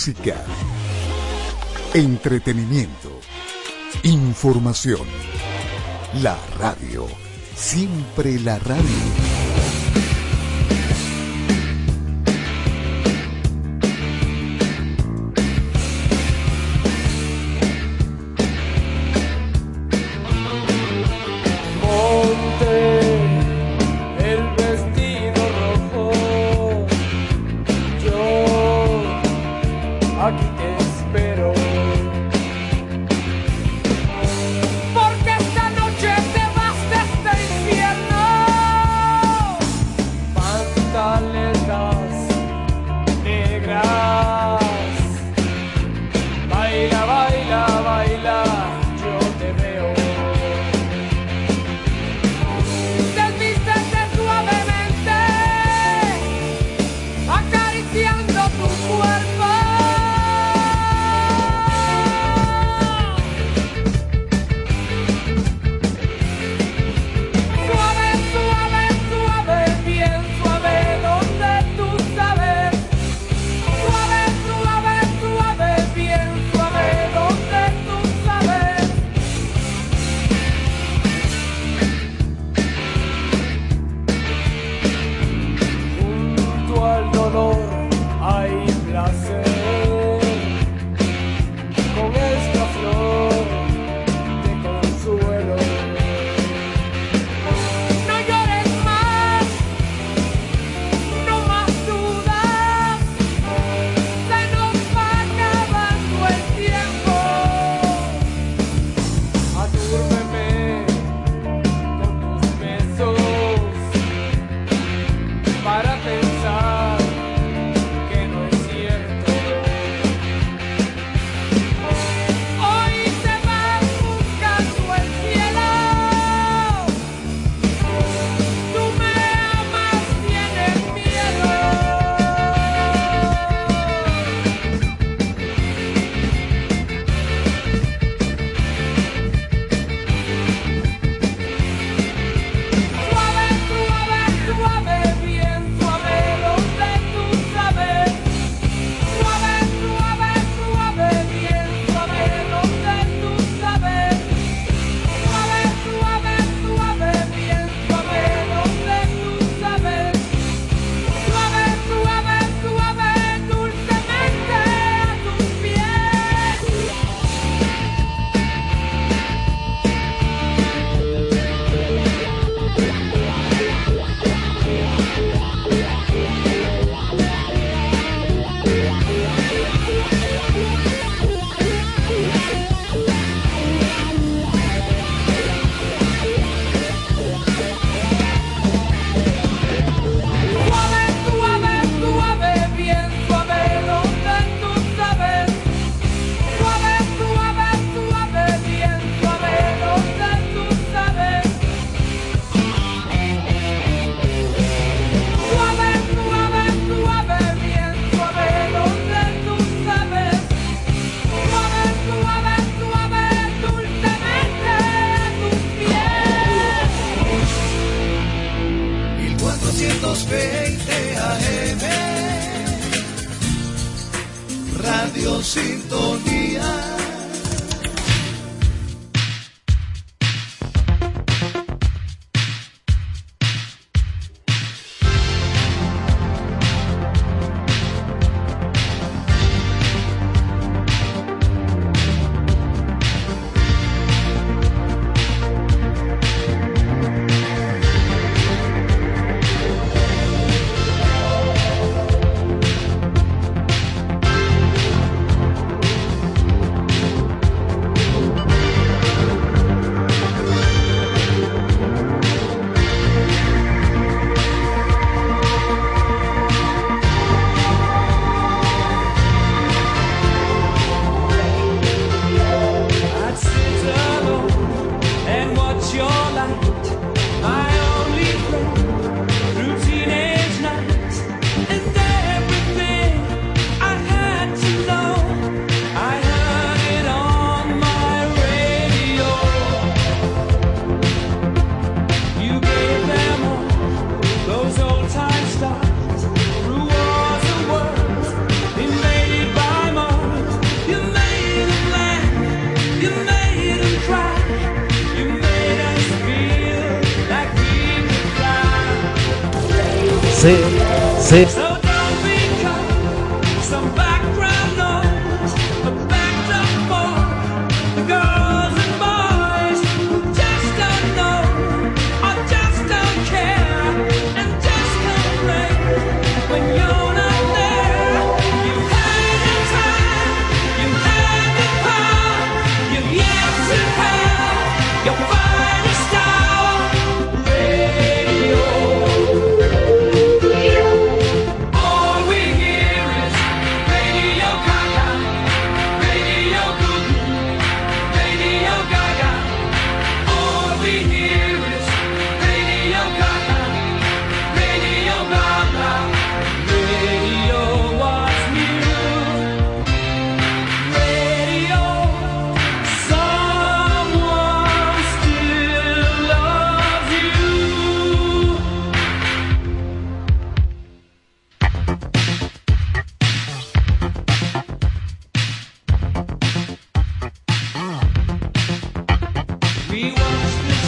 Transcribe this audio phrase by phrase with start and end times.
[0.00, 0.42] música,
[1.92, 3.20] entretenimiento,
[4.02, 5.06] información.
[6.22, 7.06] La radio,
[7.54, 9.29] siempre la radio.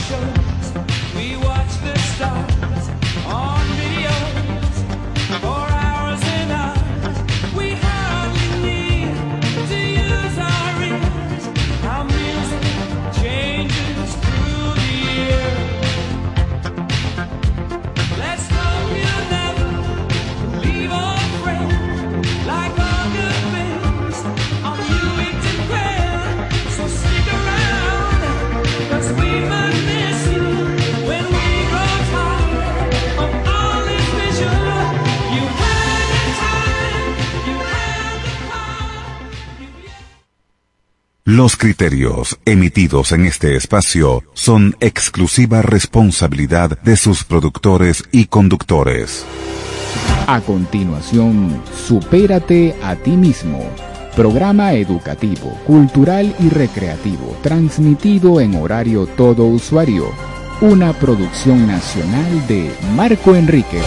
[0.02, 0.51] show.
[41.32, 49.24] Los criterios emitidos en este espacio son exclusiva responsabilidad de sus productores y conductores.
[50.26, 53.64] A continuación, Supérate a ti mismo.
[54.14, 60.12] Programa educativo, cultural y recreativo, transmitido en horario todo usuario.
[60.60, 63.80] Una producción nacional de Marco Enrique.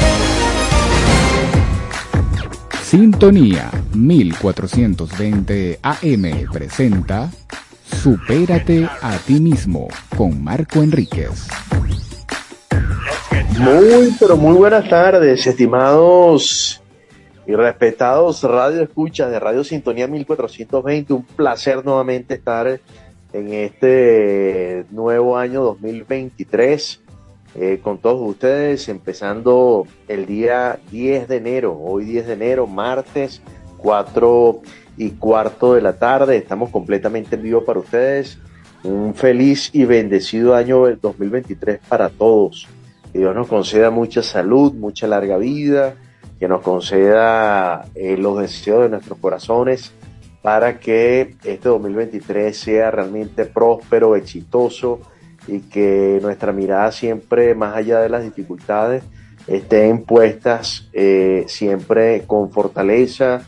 [2.96, 7.30] Sintonía 1420 AM presenta
[7.84, 11.50] Supérate a ti mismo con Marco Enríquez.
[13.60, 16.82] Muy, pero muy buenas tardes, estimados
[17.46, 21.12] y respetados radio escuchas de Radio Sintonía 1420.
[21.12, 22.80] Un placer nuevamente estar
[23.34, 27.02] en este nuevo año 2023
[27.58, 33.42] eh, con todos ustedes, empezando el día 10 de enero, hoy 10 de enero, martes,
[33.78, 34.62] 4
[34.98, 36.36] y cuarto de la tarde.
[36.36, 38.40] Estamos completamente en vivo para ustedes.
[38.84, 42.68] Un feliz y bendecido año 2023 para todos.
[43.14, 45.96] Que Dios nos conceda mucha salud, mucha larga vida,
[46.38, 49.94] que nos conceda eh, los deseos de nuestros corazones
[50.42, 55.00] para que este 2023 sea realmente próspero, exitoso
[55.48, 59.04] y que nuestra mirada siempre, más allá de las dificultades,
[59.48, 63.42] estén puestas eh, siempre con fortaleza,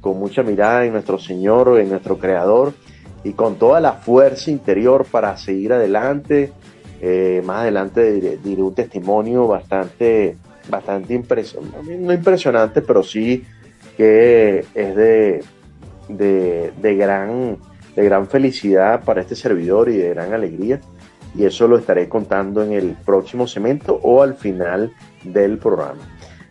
[0.00, 2.72] con mucha mirada en nuestro Señor, en nuestro Creador
[3.24, 6.52] y con toda la fuerza interior para seguir adelante.
[7.00, 10.36] Eh, más adelante diré, un testimonio bastante,
[10.68, 13.44] bastante impresionante, no impresionante, pero sí
[13.96, 15.44] que es de,
[16.08, 17.58] de, de gran,
[17.94, 20.80] de gran felicidad para este servidor y de gran alegría.
[21.34, 24.92] Y eso lo estaré contando en el próximo segmento o al final
[25.24, 26.02] del programa.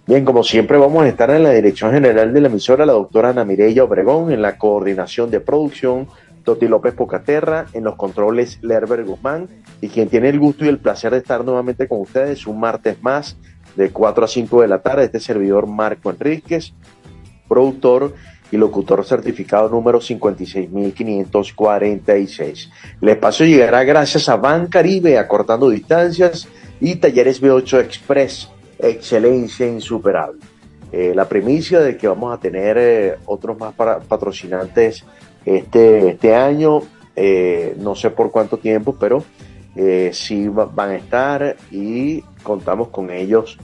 [0.07, 3.29] Bien, como siempre vamos a estar en la dirección general de la emisora, la doctora
[3.29, 6.07] Ana Mireya Obregón, en la coordinación de producción,
[6.43, 9.47] Toti López Pocaterra, en los controles Lerber Guzmán,
[9.79, 13.01] y quien tiene el gusto y el placer de estar nuevamente con ustedes un martes
[13.03, 13.37] más,
[13.75, 16.73] de 4 a 5 de la tarde, este servidor Marco Enríquez,
[17.47, 18.13] productor
[18.51, 22.69] y locutor certificado número 56546.
[23.01, 26.47] El espacio llegará gracias a Ban Caribe, acortando distancias,
[26.79, 30.39] y Talleres B8 Express, excelencia insuperable.
[30.91, 35.05] Eh, la primicia de que vamos a tener eh, otros más para, patrocinantes
[35.45, 36.81] este, este año,
[37.15, 39.23] eh, no sé por cuánto tiempo, pero
[40.11, 43.57] sí va- van a estar y contamos con ellos,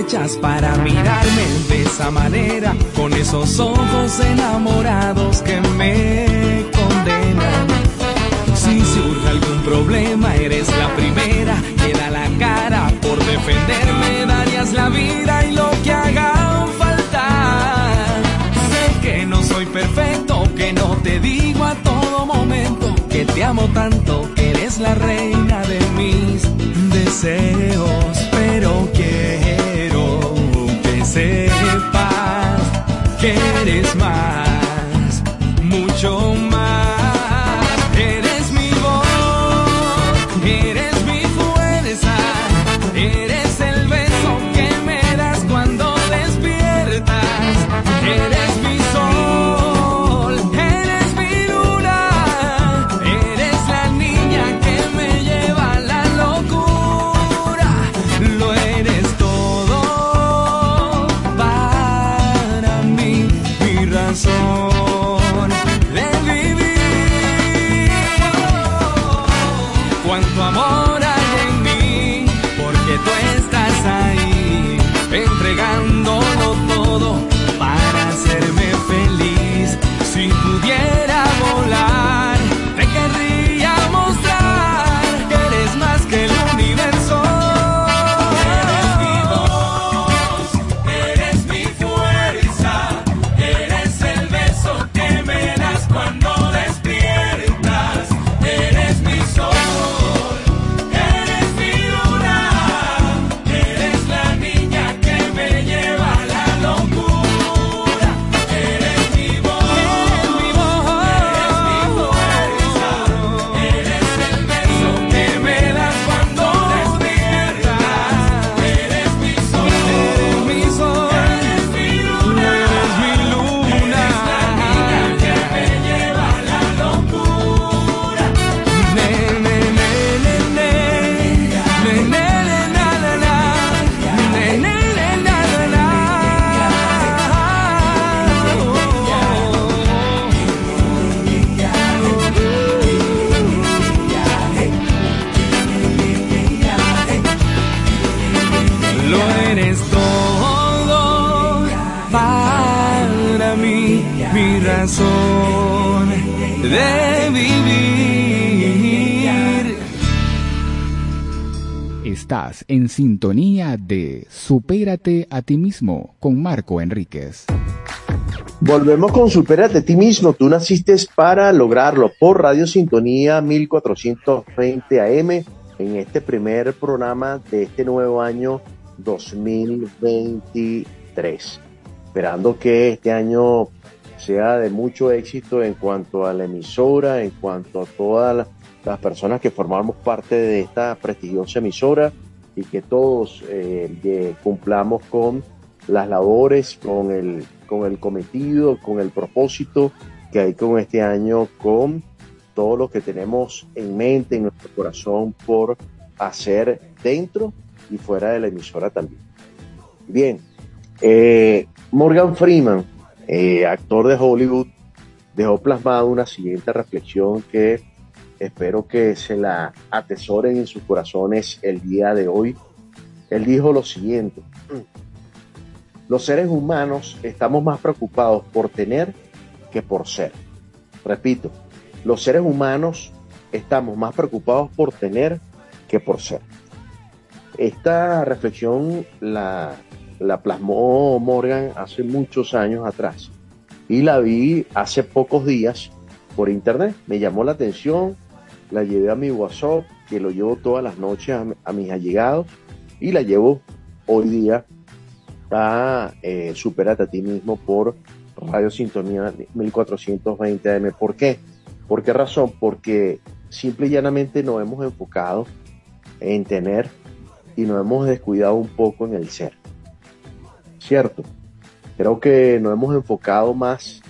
[0.00, 7.66] aprovechas para mirarme de esa manera, con esos ojos enamorados que me condenan.
[8.54, 14.88] Si surge algún problema, eres la primera que da la cara por defenderme, darías la
[14.88, 17.92] vida y lo que haga falta.
[18.70, 23.68] Sé que no soy perfecto, que no te digo a todo momento que te amo
[23.74, 26.42] tanto, que eres la reina de mis
[26.90, 28.99] deseos, pero quiero
[70.10, 72.26] Cuánto amor hay en mí,
[72.60, 74.76] porque tú estás ahí,
[75.12, 77.39] entregándolo todo
[162.70, 167.46] en sintonía de Supérate a ti mismo con Marco Enríquez.
[168.60, 170.34] Volvemos con Supérate a ti mismo.
[170.34, 175.30] Tú naciste para lograrlo por Radio Sintonía 1420 AM
[175.80, 178.60] en este primer programa de este nuevo año
[178.98, 181.60] 2023.
[182.06, 183.66] Esperando que este año
[184.16, 188.46] sea de mucho éxito en cuanto a la emisora, en cuanto a todas
[188.84, 192.12] las, personas que formamos parte de esta prestigiosa emisora
[192.60, 195.42] y que todos eh, cumplamos con
[195.88, 199.92] las labores, con el, con el cometido, con el propósito
[200.30, 202.02] que hay con este año, con
[202.54, 205.78] todo lo que tenemos en mente, en nuestro corazón por
[206.18, 207.54] hacer dentro
[207.90, 209.20] y fuera de la emisora también.
[210.06, 210.38] Bien,
[211.00, 212.84] eh, Morgan Freeman,
[213.26, 214.66] eh, actor de Hollywood,
[215.34, 217.80] dejó plasmado una siguiente reflexión que
[218.40, 222.56] espero que se la atesoren en sus corazones el día de hoy.
[223.28, 224.42] Él dijo lo siguiente,
[226.08, 229.14] los seres humanos estamos más preocupados por tener
[229.70, 230.32] que por ser.
[231.04, 231.50] Repito,
[232.04, 233.12] los seres humanos
[233.52, 235.38] estamos más preocupados por tener
[235.86, 236.40] que por ser.
[237.58, 239.76] Esta reflexión la,
[240.18, 243.30] la plasmó Morgan hace muchos años atrás
[243.88, 245.90] y la vi hace pocos días
[246.36, 246.94] por internet.
[247.06, 248.16] Me llamó la atención,
[248.70, 252.46] la llevé a mi WhatsApp, que lo llevo todas las noches a, mis allegados
[253.00, 253.60] y la llevo
[254.06, 254.64] hoy día
[255.50, 257.96] a eh, Superate a ti mismo por
[258.36, 260.92] Radio Sintonía 1420 AM.
[260.98, 261.38] ¿Por qué?
[261.88, 262.52] ¿Por qué razón?
[262.58, 265.46] Porque simple y llanamente nos hemos enfocado
[266.20, 266.88] en tener
[267.56, 269.52] y nos hemos descuidado un poco en el ser.
[270.78, 271.22] ¿Cierto?
[271.96, 274.00] Creo que nos hemos enfocado más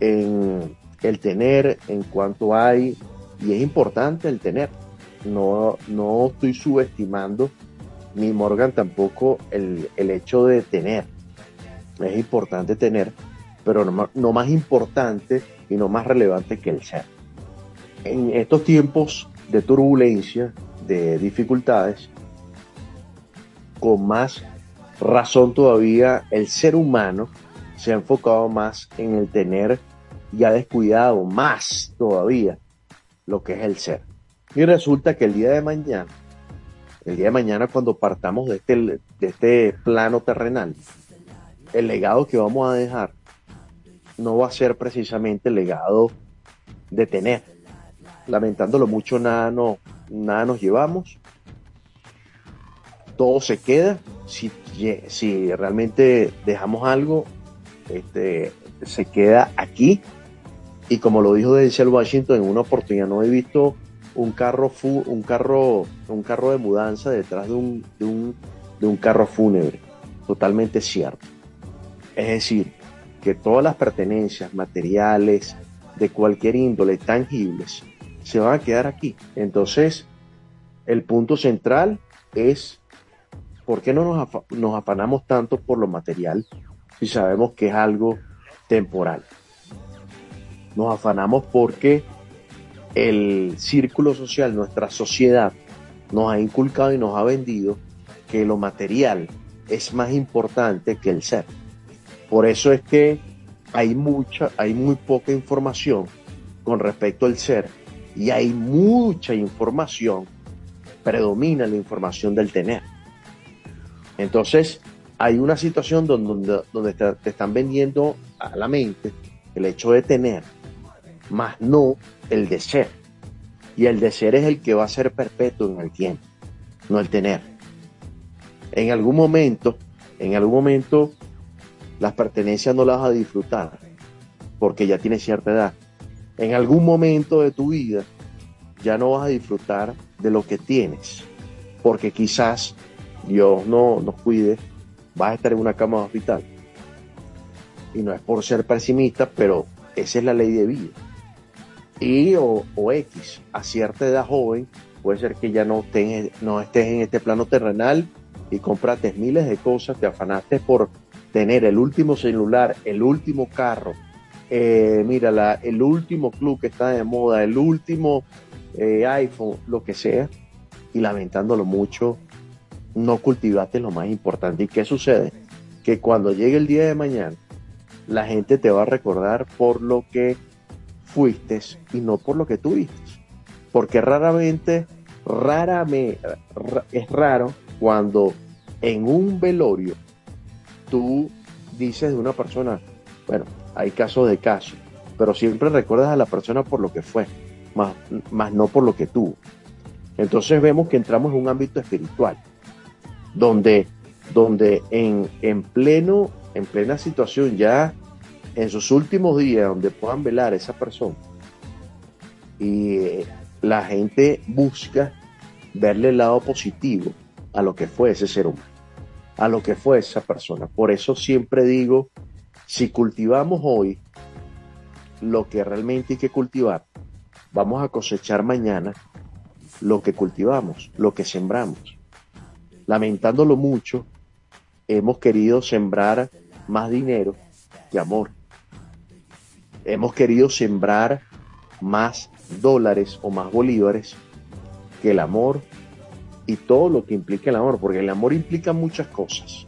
[0.00, 2.96] en el tener, en cuanto hay,
[3.40, 4.70] y es importante el tener.
[5.24, 7.50] No, no estoy subestimando,
[8.14, 11.04] ni Morgan tampoco, el, el hecho de tener.
[12.00, 13.12] Es importante tener,
[13.64, 17.04] pero no, ma- no más importante y no más relevante que el ser.
[18.04, 20.52] En estos tiempos de turbulencia,
[20.86, 22.08] de dificultades,
[23.80, 24.44] con más
[25.00, 27.28] razón todavía el ser humano
[27.76, 29.78] se ha enfocado más en el tener
[30.32, 32.58] y ha descuidado más todavía
[33.28, 34.00] lo que es el ser.
[34.54, 36.06] Y resulta que el día de mañana,
[37.04, 40.74] el día de mañana cuando partamos de este, de este plano terrenal,
[41.74, 43.12] el legado que vamos a dejar
[44.16, 46.10] no va a ser precisamente el legado
[46.90, 47.42] de tener.
[48.26, 49.76] Lamentándolo mucho, nada, no,
[50.08, 51.18] nada nos llevamos.
[53.18, 53.98] todo se queda.
[54.26, 54.50] Si,
[55.08, 57.26] si realmente dejamos algo,
[57.90, 60.00] este, se queda aquí.
[60.88, 63.76] Y como lo dijo Denzel Washington en una oportunidad, no he visto
[64.14, 68.34] un carro, fu- un carro, un carro de mudanza detrás de un, de un,
[68.80, 69.80] de un carro fúnebre.
[70.26, 71.26] Totalmente cierto.
[72.16, 72.72] Es decir,
[73.22, 75.56] que todas las pertenencias materiales
[75.96, 77.82] de cualquier índole tangibles
[78.22, 79.14] se van a quedar aquí.
[79.36, 80.06] Entonces,
[80.86, 81.98] el punto central
[82.34, 82.80] es
[83.66, 86.46] ¿por qué no nos, nos afanamos tanto por lo material
[86.98, 88.18] si sabemos que es algo
[88.68, 89.22] temporal?
[90.78, 92.04] Nos afanamos porque
[92.94, 95.52] el círculo social, nuestra sociedad,
[96.12, 97.76] nos ha inculcado y nos ha vendido
[98.30, 99.26] que lo material
[99.68, 101.46] es más importante que el ser.
[102.30, 103.18] Por eso es que
[103.72, 106.04] hay mucha, hay muy poca información
[106.62, 107.68] con respecto al ser
[108.14, 110.26] y hay mucha información,
[111.02, 112.82] predomina la información del tener.
[114.16, 114.80] Entonces,
[115.18, 116.62] hay una situación donde,
[117.20, 119.10] te están vendiendo a la mente
[119.56, 120.44] el hecho de tener,
[121.30, 121.96] más no
[122.30, 122.88] el de ser.
[123.76, 126.22] Y el de ser es el que va a ser perpetuo en el tiempo,
[126.88, 127.40] no el tener.
[128.72, 129.76] En algún momento,
[130.18, 131.12] en algún momento,
[132.00, 133.78] las pertenencias no las vas a disfrutar,
[134.58, 135.74] porque ya tienes cierta edad.
[136.36, 138.04] En algún momento de tu vida,
[138.82, 141.24] ya no vas a disfrutar de lo que tienes,
[141.82, 142.74] porque quizás
[143.26, 144.56] Dios no nos cuide,
[145.14, 146.42] vas a estar en una cama de hospital.
[147.94, 151.07] Y no es por ser pesimista, pero esa es la ley de vida.
[152.00, 154.66] Y o, o X, a cierta edad joven,
[155.02, 158.06] puede ser que ya no, estés, no estés en este plano terrenal
[158.50, 160.88] y compraste miles de cosas, te afanaste por
[161.32, 163.94] tener el último celular, el último carro,
[164.50, 168.24] eh, mira, la, el último club que está de moda, el último
[168.76, 170.28] eh, iPhone, lo que sea,
[170.94, 172.16] y lamentándolo mucho,
[172.94, 174.64] no cultivaste lo más importante.
[174.64, 175.32] ¿Y qué sucede?
[175.84, 177.36] Que cuando llegue el día de mañana,
[178.06, 180.36] la gente te va a recordar por lo que
[181.18, 181.58] fuiste
[181.92, 182.94] y no por lo que tuviste.
[183.72, 184.86] Porque raramente,
[185.26, 186.20] raramente,
[186.92, 188.32] es raro cuando
[188.80, 189.94] en un velorio
[190.88, 191.28] tú
[191.76, 192.80] dices de una persona,
[193.26, 194.78] bueno, hay casos de casos,
[195.16, 197.26] pero siempre recuerdas a la persona por lo que fue,
[197.74, 197.94] más,
[198.30, 199.34] más no por lo que tuvo.
[200.18, 202.38] Entonces vemos que entramos en un ámbito espiritual,
[203.34, 203.88] donde,
[204.32, 207.92] donde en, en, pleno, en plena situación, ya
[208.54, 211.14] en sus últimos días, donde puedan velar a esa persona,
[212.58, 213.26] y eh,
[213.62, 215.12] la gente busca
[215.74, 217.12] verle el lado positivo
[217.52, 218.64] a lo que fue ese ser humano,
[219.36, 220.66] a lo que fue esa persona.
[220.66, 222.10] Por eso siempre digo,
[222.66, 223.98] si cultivamos hoy
[225.20, 226.84] lo que realmente hay que cultivar,
[227.52, 228.92] vamos a cosechar mañana
[229.80, 231.96] lo que cultivamos, lo que sembramos.
[232.86, 234.06] Lamentándolo mucho,
[234.86, 236.30] hemos querido sembrar
[236.66, 237.36] más dinero
[237.90, 238.30] que amor.
[239.88, 241.22] Hemos querido sembrar
[241.80, 242.28] más
[242.60, 244.16] dólares o más bolívares
[245.00, 245.62] que el amor
[246.46, 249.66] y todo lo que implica el amor, porque el amor implica muchas cosas.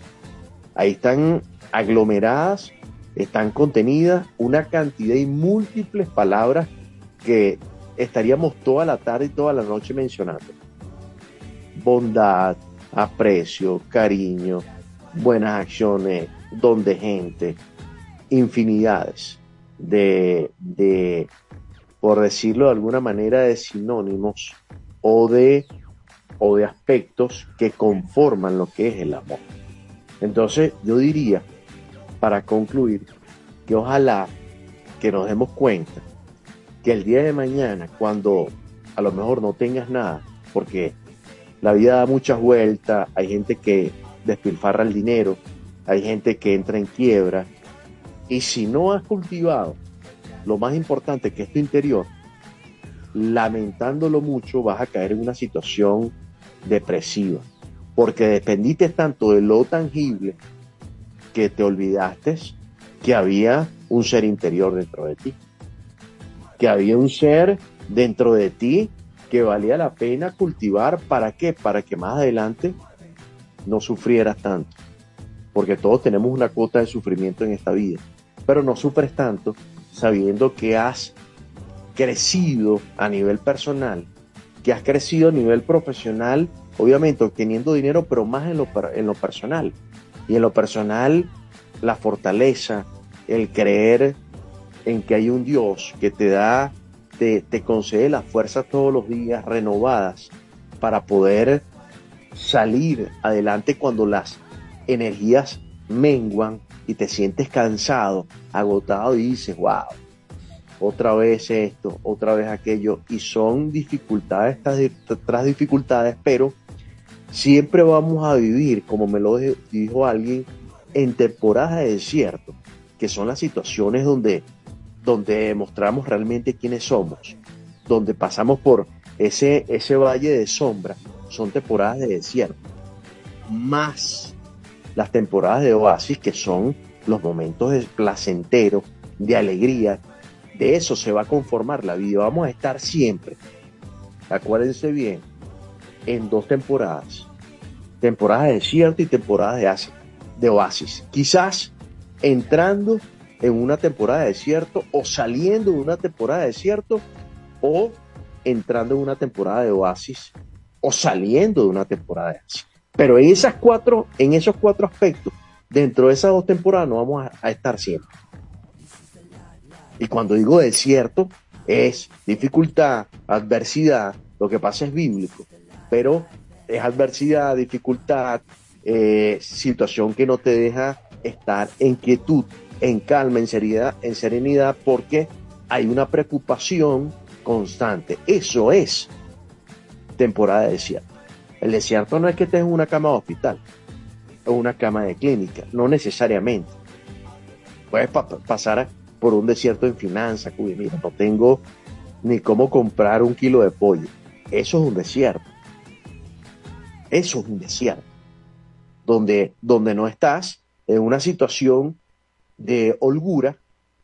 [0.75, 1.41] Ahí están
[1.73, 2.71] aglomeradas,
[3.15, 6.69] están contenidas una cantidad y múltiples palabras
[7.25, 7.59] que
[7.97, 10.45] estaríamos toda la tarde y toda la noche mencionando.
[11.83, 12.59] Bondad,
[12.93, 14.59] aprecio, cariño,
[15.15, 16.29] buenas acciones,
[16.61, 17.57] don de gente,
[18.29, 19.40] infinidades
[19.81, 21.29] de, de,
[22.01, 24.55] por decirlo de alguna manera, de sinónimos
[25.01, 25.67] o de,
[26.39, 29.39] o de aspectos que conforman lo que es el amor.
[30.21, 31.43] Entonces yo diría,
[32.19, 33.07] para concluir,
[33.67, 34.27] que ojalá
[35.01, 36.03] que nos demos cuenta
[36.83, 38.49] que el día de mañana, cuando
[38.97, 40.93] a lo mejor no tengas nada, porque
[41.63, 43.93] la vida da muchas vueltas, hay gente que
[44.25, 45.37] despilfarra el dinero,
[45.87, 47.47] hay gente que entra en quiebra,
[48.31, 49.75] y si no has cultivado
[50.47, 52.07] lo más importante que es tu interior,
[53.13, 56.13] lamentándolo mucho vas a caer en una situación
[56.67, 57.41] depresiva,
[57.95, 60.37] porque dependiste tanto de lo tangible
[61.35, 62.39] que te olvidaste
[63.03, 65.35] que había un ser interior dentro de ti,
[66.57, 68.91] que había un ser dentro de ti
[69.29, 71.53] que valía la pena cultivar, ¿para qué?
[71.53, 72.75] Para que más adelante
[73.67, 74.77] no sufrieras tanto,
[75.53, 78.01] porque todos tenemos una cuota de sufrimiento en esta vida,
[78.51, 79.55] pero no sufres tanto
[79.93, 81.15] sabiendo que has
[81.95, 84.07] crecido a nivel personal,
[84.65, 89.15] que has crecido a nivel profesional, obviamente obteniendo dinero, pero más en lo, en lo
[89.15, 89.73] personal.
[90.27, 91.31] Y en lo personal,
[91.81, 92.87] la fortaleza,
[93.29, 94.17] el creer
[94.85, 96.73] en que hay un Dios que te da,
[97.21, 100.29] te, te concede las fuerzas todos los días renovadas
[100.81, 101.63] para poder
[102.35, 104.39] salir adelante cuando las
[104.89, 109.85] energías menguan y te sientes cansado, agotado y dices, wow,
[110.81, 116.53] otra vez esto, otra vez aquello, y son dificultades tras dificultades, pero
[117.31, 119.37] siempre vamos a vivir, como me lo
[119.71, 120.47] dijo alguien,
[120.95, 122.55] en temporadas de desierto,
[122.99, 124.43] que son las situaciones donde,
[125.05, 127.37] donde demostramos realmente quiénes somos,
[127.87, 128.87] donde pasamos por
[129.19, 130.97] ese, ese valle de sombra,
[131.29, 132.57] son temporadas de desierto,
[133.51, 134.30] más
[134.95, 136.77] las temporadas de oasis, que son
[137.07, 138.83] los momentos de placentero,
[139.19, 140.01] de alegría,
[140.59, 142.21] de eso se va a conformar la vida.
[142.21, 143.37] Vamos a estar siempre,
[144.29, 145.21] acuérdense bien,
[146.07, 147.27] en dos temporadas.
[148.01, 149.93] Temporadas de desierto y temporadas de,
[150.41, 151.05] de oasis.
[151.11, 151.73] Quizás
[152.23, 152.99] entrando
[153.41, 157.01] en una temporada de desierto o saliendo de una temporada de desierto
[157.61, 157.91] o
[158.45, 160.33] entrando en una temporada de oasis
[160.81, 162.70] o saliendo de una temporada de oasis.
[162.93, 165.33] Pero en esas cuatro, en esos cuatro aspectos,
[165.69, 168.09] dentro de esas dos temporadas no vamos a, estar siempre.
[169.99, 171.29] Y cuando digo desierto,
[171.67, 175.47] es dificultad, adversidad, lo que pasa es bíblico,
[175.89, 176.27] pero
[176.67, 178.41] es adversidad, dificultad,
[178.83, 182.45] eh, situación que no te deja estar en quietud,
[182.81, 185.29] en calma, en serenidad, en serenidad, porque
[185.69, 188.19] hay una preocupación constante.
[188.27, 189.09] Eso es
[190.17, 191.10] temporada de desierto.
[191.61, 193.59] El desierto no es que estés en una cama de hospital
[194.47, 196.71] o una cama de clínica, no necesariamente.
[197.91, 198.09] Puedes
[198.47, 201.61] pasar por un desierto en finanzas, mira, no tengo
[202.23, 204.09] ni cómo comprar un kilo de pollo.
[204.51, 205.45] Eso es un desierto.
[207.11, 208.03] Eso es un desierto.
[209.05, 211.99] Donde, donde no estás en una situación
[212.57, 213.57] de holgura,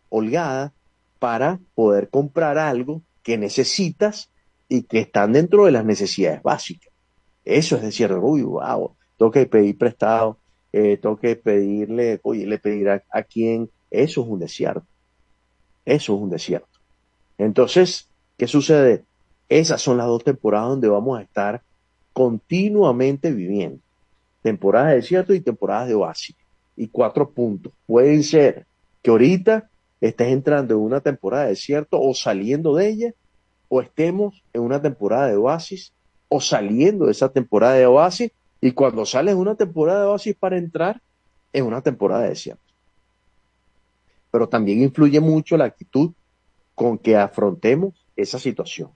[0.08, 0.72] holgada,
[1.18, 4.30] para poder comprar algo que necesitas
[4.68, 6.92] y que están dentro de las necesidades básicas.
[7.46, 8.20] Eso es desierto.
[8.20, 10.36] Uy, wow, tengo que pedir prestado,
[10.72, 13.70] eh, tengo que pedirle, oye, le pedir a, a quién.
[13.88, 14.84] Eso es un desierto.
[15.84, 16.68] Eso es un desierto.
[17.38, 19.04] Entonces, ¿qué sucede?
[19.48, 21.62] Esas son las dos temporadas donde vamos a estar
[22.12, 23.78] continuamente viviendo.
[24.42, 26.34] Temporadas de desierto y temporadas de oasis.
[26.76, 27.72] Y cuatro puntos.
[27.86, 28.66] Pueden ser
[29.02, 33.14] que ahorita estés entrando en una temporada de desierto o saliendo de ella,
[33.68, 35.92] o estemos en una temporada de oasis
[36.28, 40.56] o saliendo de esa temporada de oasis, y cuando sales una temporada de oasis para
[40.56, 41.00] entrar
[41.52, 42.66] en una temporada de desierto
[44.36, 46.12] pero también influye mucho la actitud
[46.74, 48.90] con que afrontemos esa situación.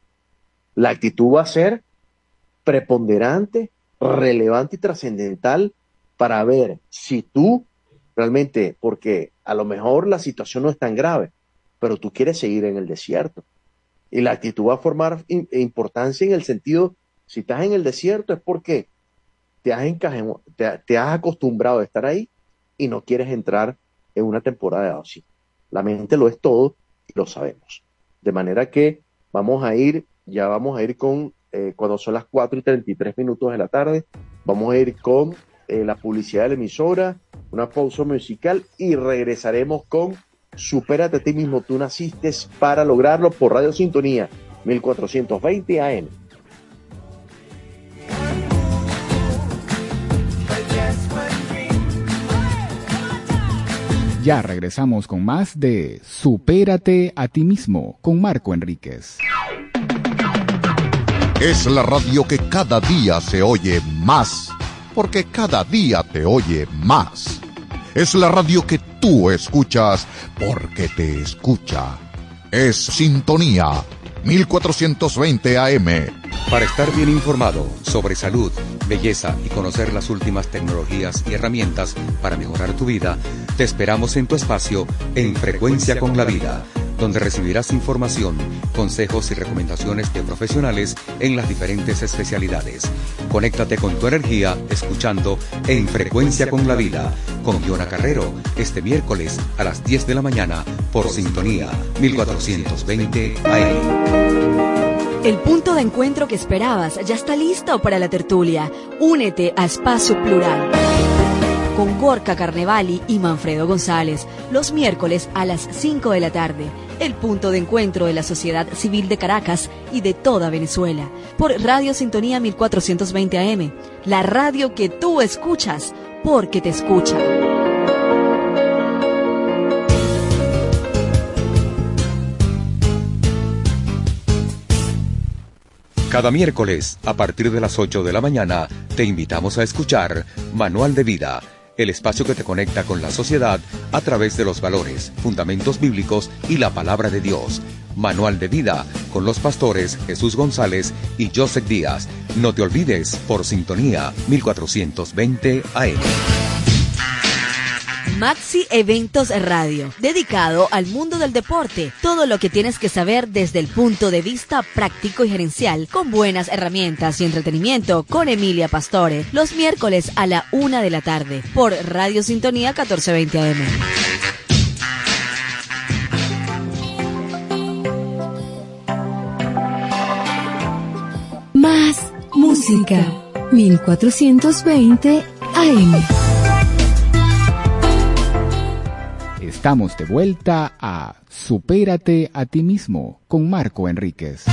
[0.75, 1.83] La actitud va a ser
[2.63, 5.73] preponderante, relevante y trascendental
[6.19, 7.65] para ver si tú
[8.15, 11.31] realmente, porque a lo mejor la situación no es tan grave,
[11.79, 13.43] pero tú quieres seguir en el desierto.
[14.11, 16.97] Y la actitud va a formar importancia en el sentido,
[17.31, 18.89] si estás en el desierto es porque
[19.63, 19.87] te has,
[20.57, 22.29] te, te has acostumbrado a estar ahí
[22.77, 23.77] y no quieres entrar
[24.17, 25.23] en una temporada de ocio.
[25.71, 26.75] La mente lo es todo
[27.07, 27.85] y lo sabemos.
[28.21, 32.25] De manera que vamos a ir, ya vamos a ir con, eh, cuando son las
[32.25, 34.07] 4 y 33 minutos de la tarde,
[34.45, 35.37] vamos a ir con
[35.69, 37.17] eh, la publicidad de la emisora,
[37.53, 40.17] una pausa musical y regresaremos con
[40.57, 44.29] Supérate a ti mismo, tú naciste para lograrlo por Radio Sintonía
[44.65, 46.20] 1420 AM.
[54.31, 59.19] Ya regresamos con más de Supérate a ti mismo con Marco Enríquez.
[61.41, 64.51] Es la radio que cada día se oye más,
[64.95, 67.41] porque cada día te oye más.
[67.97, 70.07] Es la radio que tú escuchas
[70.39, 71.99] porque te escucha.
[72.53, 73.83] Es Sintonía
[74.25, 75.87] 1420 AM.
[76.51, 78.51] Para estar bien informado sobre salud,
[78.89, 83.19] belleza y conocer las últimas tecnologías y herramientas para mejorar tu vida,
[83.57, 86.65] te esperamos en tu espacio en Frecuencia con la Vida,
[87.01, 88.37] donde recibirás información,
[88.77, 92.85] consejos y recomendaciones de profesionales en las diferentes especialidades.
[93.33, 99.39] Conéctate con tu energía escuchando En Frecuencia con la Vida con Giona Carrero este miércoles
[99.59, 104.21] a las 10 de la mañana por Sintonía 1420 AM.
[105.25, 108.71] El punto de encuentro que esperabas ya está listo para la tertulia.
[109.01, 110.71] Únete a Espacio Plural.
[111.77, 116.71] Con Gorka Carnevali y Manfredo González, los miércoles a las 5 de la tarde.
[117.01, 121.11] El punto de encuentro de la sociedad civil de Caracas y de toda Venezuela.
[121.39, 123.73] Por Radio Sintonía 1420 AM.
[124.05, 127.17] La radio que tú escuchas porque te escucha.
[136.11, 140.95] Cada miércoles, a partir de las 8 de la mañana, te invitamos a escuchar Manual
[140.95, 141.41] de Vida,
[141.83, 143.61] el espacio que te conecta con la sociedad
[143.93, 147.63] a través de los valores, fundamentos bíblicos y la palabra de Dios.
[147.97, 152.09] Manual de Vida con los pastores Jesús González y Joseph Díaz.
[152.37, 156.40] No te olvides por sintonía 1420 AM.
[158.21, 161.91] Maxi Eventos Radio, dedicado al mundo del deporte.
[162.03, 166.11] Todo lo que tienes que saber desde el punto de vista práctico y gerencial, con
[166.11, 171.43] buenas herramientas y entretenimiento, con Emilia Pastore, los miércoles a la una de la tarde,
[171.55, 173.57] por Radio Sintonía 1420 AM.
[181.55, 183.03] Más música.
[183.51, 186.20] 1420 AM.
[189.51, 194.45] Estamos de vuelta a Supérate a ti mismo con Marco Enríquez.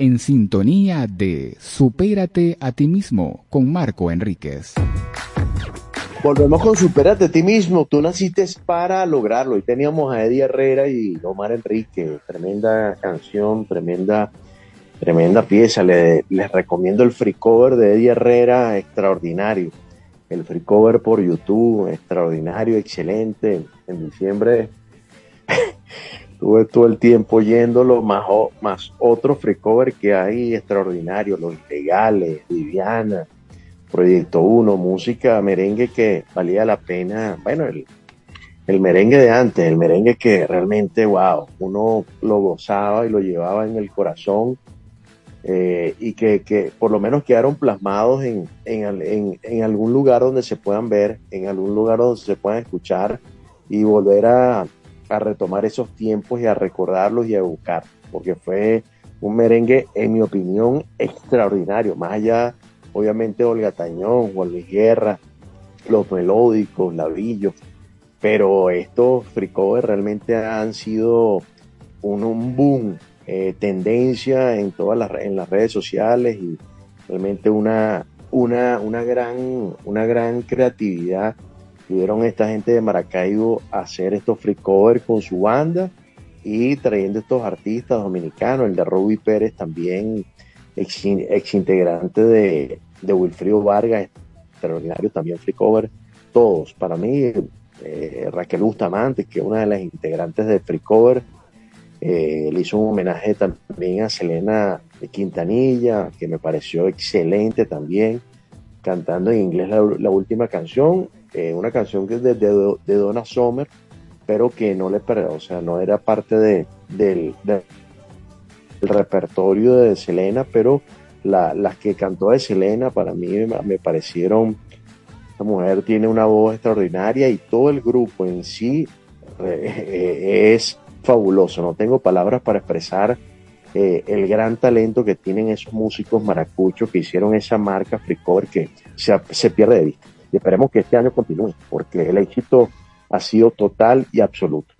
[0.00, 4.74] En sintonía de Supérate a ti mismo con Marco Enríquez.
[6.24, 7.84] Volvemos con Superate a ti mismo.
[7.84, 9.56] Tú naciste para lograrlo.
[9.56, 12.18] Y teníamos a Eddie Herrera y Omar Enrique.
[12.26, 14.30] Tremenda canción, tremenda
[14.98, 15.82] Tremenda pieza.
[15.82, 19.70] Le- les recomiendo el free cover de Eddie Herrera, extraordinario.
[20.28, 23.62] El free cover por YouTube, extraordinario, excelente.
[23.86, 24.68] En diciembre
[26.40, 31.54] tuve todo el tiempo oyéndolo, más, o- más otro free cover que hay extraordinario, Los
[31.70, 33.26] Ilegales, Viviana,
[33.92, 37.36] Proyecto 1, música merengue que valía la pena.
[37.42, 37.84] Bueno, el,
[38.66, 43.66] el merengue de antes, el merengue que realmente, wow, uno lo gozaba y lo llevaba
[43.66, 44.56] en el corazón
[45.42, 50.20] eh, y que, que por lo menos quedaron plasmados en, en, en- en algún lugar
[50.22, 53.18] donde se puedan ver, en algún lugar donde se puedan escuchar
[53.68, 54.66] y volver a,
[55.10, 58.82] a retomar esos tiempos y a recordarlos y a buscar, porque fue
[59.20, 62.54] un merengue, en mi opinión, extraordinario, más allá,
[62.92, 65.18] obviamente, Olga Tañón, Juan Luis Guerra,
[65.88, 67.52] los melódicos, Lavillo,
[68.20, 69.50] pero estos free
[69.82, 71.42] realmente han sido
[72.02, 76.58] un, boom, eh, tendencia en todas las, en las redes sociales y
[77.08, 81.34] realmente una, una, una, gran, una gran creatividad.
[81.90, 85.90] Tuvieron esta gente de Maracaibo hacer estos free covers con su banda
[86.44, 90.24] y trayendo estos artistas dominicanos, el de Ruby Pérez también,
[90.76, 94.08] ex, ex integrante de, de Wilfrido Vargas,
[94.52, 95.90] extraordinario también free cover,
[96.32, 96.74] todos.
[96.74, 97.32] Para mí,
[97.82, 101.24] eh, Raquel Bustamante, que es una de las integrantes de Free Cover,
[102.00, 104.80] eh, le hizo un homenaje también a Selena
[105.10, 108.22] Quintanilla, que me pareció excelente también,
[108.82, 113.68] cantando en inglés la, última canción, eh, una canción que es de, de- Donna Summer,
[114.26, 117.34] pero que no le per- o sea, no era parte de, del,
[118.80, 120.80] repertorio de Selena, pero
[121.24, 124.56] la- las que cantó de Selena para mí me, me parecieron
[125.30, 128.86] esta mujer tiene una voz extraordinaria y todo el grupo en sí
[129.42, 131.62] eh, eh, es fabuloso.
[131.62, 133.16] No tengo palabras para expresar
[133.74, 138.46] eh, el gran talento que tienen esos músicos maracuchos que hicieron esa marca Free Cover
[138.46, 140.06] que se, se pierde de vista.
[140.32, 142.68] Y esperemos que este año continúe, porque el éxito
[143.08, 144.74] ha sido total y absoluto.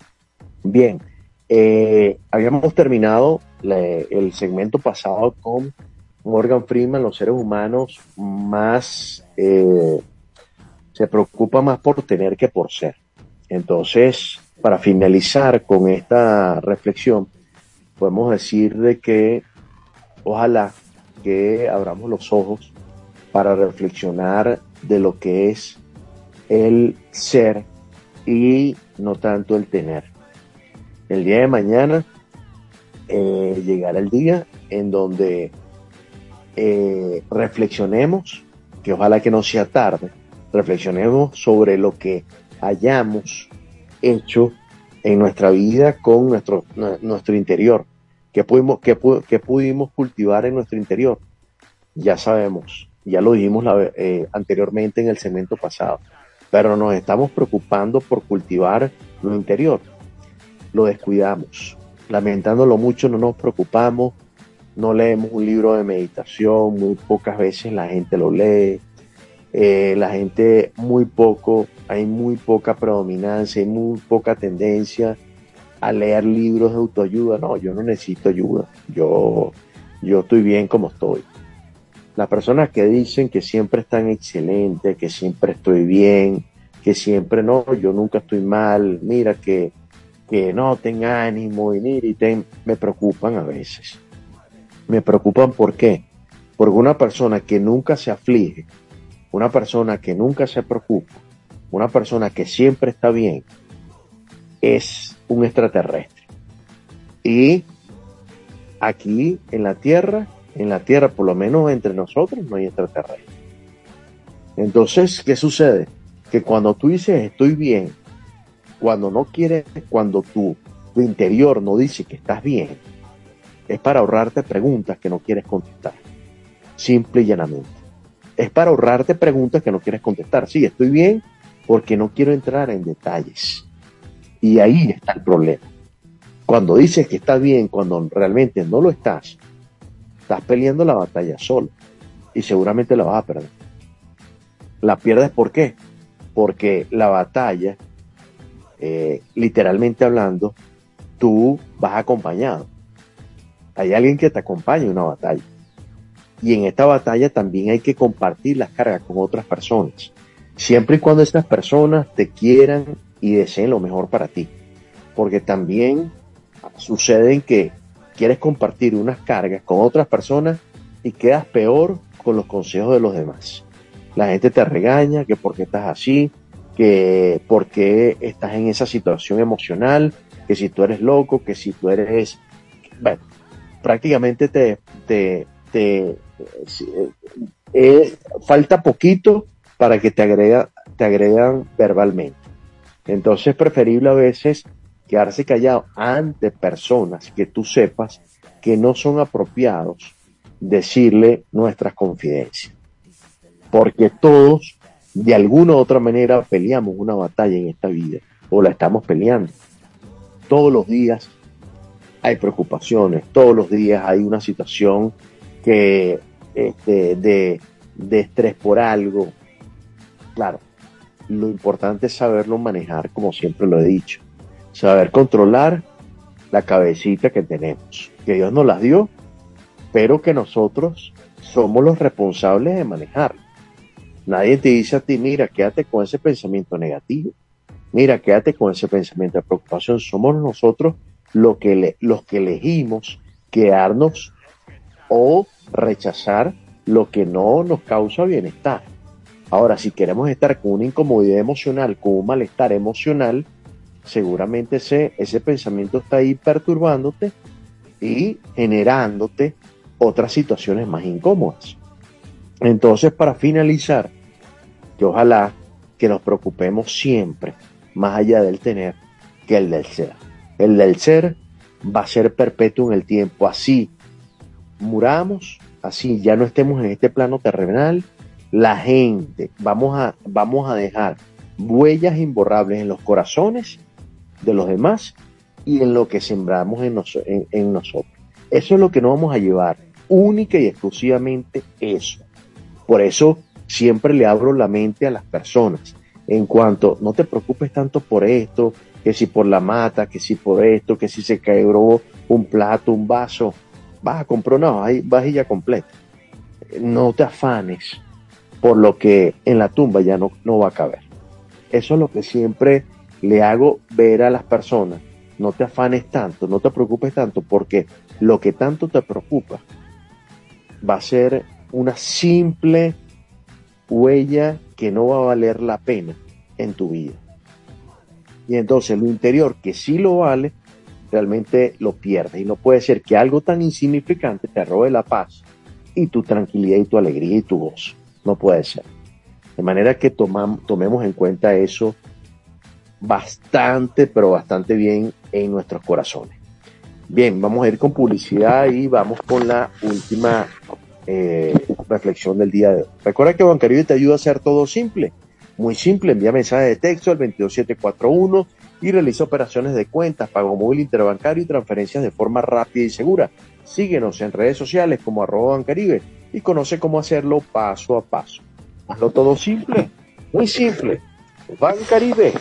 [0.62, 1.00] Bien,
[1.48, 5.72] eh, habíamos terminado la- el segmento pasado con
[6.22, 9.98] Morgan Freeman, los seres humanos más eh,
[10.92, 12.94] se preocupa más por tener que por ser.
[13.48, 17.26] Entonces, para finalizar con esta reflexión,
[18.00, 19.44] podemos decir de que
[20.24, 20.72] ojalá
[21.22, 22.72] que abramos los ojos
[23.30, 25.78] para reflexionar de lo que es
[26.48, 27.64] el ser
[28.26, 30.04] y no tanto el tener.
[31.10, 32.04] El día de mañana
[33.06, 35.52] eh, llegará el día en donde
[36.56, 38.42] eh, reflexionemos,
[38.82, 40.10] que ojalá que no sea tarde,
[40.52, 42.24] reflexionemos sobre lo que
[42.62, 43.48] hayamos
[44.00, 44.52] hecho
[45.02, 47.84] en nuestra vida con nuestro, nu- nuestro interior,
[48.32, 48.96] que pudimos, que,
[49.28, 51.18] que pudimos cultivar en nuestro interior.
[51.94, 53.64] Ya sabemos, ya lo dijimos
[53.96, 56.00] eh, anteriormente en el segmento pasado,
[56.50, 58.90] pero nos estamos preocupando por cultivar
[59.22, 59.80] lo interior.
[60.72, 61.76] Lo descuidamos.
[62.08, 64.14] Lamentándolo mucho, no nos preocupamos,
[64.76, 68.80] no leemos un libro de meditación, muy pocas veces la gente lo lee,
[69.52, 75.16] eh, la gente muy poco, hay muy poca predominancia, hay muy poca tendencia
[75.80, 77.38] a leer libros de autoayuda.
[77.38, 79.52] No, yo no necesito ayuda, yo,
[80.02, 81.22] yo estoy bien como estoy.
[82.16, 86.44] Las personas que dicen que siempre están excelentes, que siempre estoy bien,
[86.82, 89.72] que siempre no, yo nunca estoy mal, mira que,
[90.28, 93.98] que no, ten ánimo y mira y ten, me preocupan a veces.
[94.88, 96.04] Me preocupan ¿por qué?
[96.56, 98.66] Porque una persona que nunca se aflige,
[99.32, 101.14] una persona que nunca se preocupa,
[101.70, 103.44] una persona que siempre está bien,
[104.60, 106.24] es un extraterrestre.
[107.22, 107.64] Y
[108.80, 113.36] aquí en la Tierra, en la Tierra, por lo menos entre nosotros, no hay extraterrestres.
[114.56, 115.86] Entonces, ¿qué sucede?
[116.30, 117.92] Que cuando tú dices estoy bien,
[118.80, 120.56] cuando no quieres, cuando tu
[120.96, 122.70] interior no dice que estás bien,
[123.68, 125.94] es para ahorrarte preguntas que no quieres contestar.
[126.74, 127.68] Simple y llanamente.
[128.36, 130.48] Es para ahorrarte preguntas que no quieres contestar.
[130.48, 131.22] Sí, estoy bien
[131.66, 133.69] porque no quiero entrar en detalles.
[134.40, 135.62] Y ahí está el problema.
[136.46, 139.38] Cuando dices que estás bien, cuando realmente no lo estás,
[140.20, 141.68] estás peleando la batalla solo.
[142.34, 143.48] Y seguramente la vas a perder.
[144.80, 145.74] La pierdes ¿por qué?
[146.34, 147.76] Porque la batalla,
[148.78, 150.54] eh, literalmente hablando,
[151.18, 152.66] tú vas acompañado.
[153.74, 155.42] Hay alguien que te acompaña en una batalla.
[156.42, 160.12] Y en esta batalla también hay que compartir las cargas con otras personas.
[160.56, 162.86] Siempre y cuando estas personas te quieran
[163.20, 164.48] y deseen lo mejor para ti.
[165.14, 166.12] Porque también
[166.76, 167.72] suceden que
[168.16, 170.58] quieres compartir unas cargas con otras personas
[171.02, 173.64] y quedas peor con los consejos de los demás.
[174.16, 176.30] La gente te regaña que por qué estás así,
[176.76, 180.12] que por qué estás en esa situación emocional,
[180.46, 182.38] que si tú eres loco, que si tú eres,
[183.00, 183.20] bueno,
[183.82, 186.16] prácticamente te, te, te
[187.72, 188.14] eh,
[188.46, 189.46] falta poquito
[189.76, 192.39] para que te agrega, te agregan verbalmente.
[193.10, 194.64] Entonces es preferible a veces
[195.08, 198.20] quedarse callado ante personas que tú sepas
[198.62, 200.14] que no son apropiados
[200.60, 202.72] decirle nuestras confidencias.
[203.72, 204.78] Porque todos,
[205.12, 209.50] de alguna u otra manera, peleamos una batalla en esta vida, o la estamos peleando.
[210.48, 211.28] Todos los días
[212.22, 215.12] hay preocupaciones, todos los días hay una situación
[215.64, 216.20] que
[216.54, 217.60] este, de,
[217.96, 219.32] de estrés por algo.
[220.34, 220.60] Claro,
[221.30, 224.20] lo importante es saberlo manejar, como siempre lo he dicho.
[224.72, 225.82] Saber controlar
[226.50, 229.08] la cabecita que tenemos, que Dios nos las dio,
[229.92, 233.34] pero que nosotros somos los responsables de manejar.
[234.26, 237.30] Nadie te dice a ti, mira, quédate con ese pensamiento negativo,
[237.92, 240.00] mira, quédate con ese pensamiento de preocupación.
[240.00, 240.96] Somos nosotros
[241.32, 243.20] los que, le, los que elegimos
[243.50, 244.32] quedarnos
[245.08, 246.54] o rechazar
[246.86, 248.82] lo que no nos causa bienestar.
[249.50, 253.44] Ahora, si queremos estar con una incomodidad emocional, con un malestar emocional,
[254.04, 257.32] seguramente ese, ese pensamiento está ahí perturbándote
[258.00, 259.54] y generándote
[259.98, 261.76] otras situaciones más incómodas.
[262.60, 264.10] Entonces, para finalizar,
[264.98, 265.52] que ojalá
[265.98, 267.54] que nos preocupemos siempre,
[267.94, 268.94] más allá del tener,
[269.46, 270.12] que el del ser.
[270.58, 271.36] El del ser
[271.84, 273.48] va a ser perpetuo en el tiempo.
[273.48, 273.90] Así
[274.78, 278.04] muramos, así ya no estemos en este plano terrenal,
[278.50, 281.16] la gente, vamos a, vamos a dejar
[281.58, 283.78] huellas imborrables en los corazones
[284.42, 285.14] de los demás
[285.64, 288.12] y en lo que sembramos en, en, nosotros.
[288.50, 289.76] Eso es lo que nos vamos a llevar,
[290.08, 292.24] única y exclusivamente eso.
[292.86, 295.94] Por eso siempre le abro la mente a las personas
[296.26, 298.72] en cuanto, no te preocupes tanto por esto,
[299.02, 302.92] que si por la mata, que si por esto, que si se quebró un plato,
[302.92, 303.52] un vaso,
[304.00, 305.88] vas a comprar una vajilla completa.
[306.80, 308.00] No te afanes
[308.60, 311.00] por lo que en la tumba ya no, no va a caber.
[311.70, 312.84] Eso es lo que siempre
[313.22, 315.00] le hago ver a las personas.
[315.38, 317.86] No te afanes tanto, no te preocupes tanto, porque
[318.20, 319.60] lo que tanto te preocupa
[320.88, 322.94] va a ser una simple
[323.88, 326.14] huella que no va a valer la pena
[326.58, 327.14] en tu vida.
[328.48, 330.52] Y entonces lo interior, que sí lo vale,
[331.10, 332.40] realmente lo pierdes.
[332.40, 335.42] Y no puede ser que algo tan insignificante te robe la paz
[335.94, 337.99] y tu tranquilidad y tu alegría y tu gozo.
[338.24, 338.84] No puede ser.
[339.56, 341.94] De manera que tomemos en cuenta eso
[343.00, 346.38] bastante, pero bastante bien en nuestros corazones.
[347.08, 350.46] Bien, vamos a ir con publicidad y vamos con la última
[351.06, 351.54] eh,
[351.88, 352.88] reflexión del día de hoy.
[353.04, 355.12] Recuerda que Bancaribe te ayuda a hacer todo simple.
[355.56, 358.46] Muy simple, envía mensaje de texto al 22741
[358.80, 363.30] y realiza operaciones de cuentas, pago móvil interbancario y transferencias de forma rápida y segura.
[363.64, 366.00] Síguenos en redes sociales como arroba Bancaribe
[366.32, 368.42] y conoce cómo hacerlo paso a paso.
[368.88, 369.90] Hazlo todo simple,
[370.32, 371.00] muy simple.
[371.58, 372.32] Bancaribe,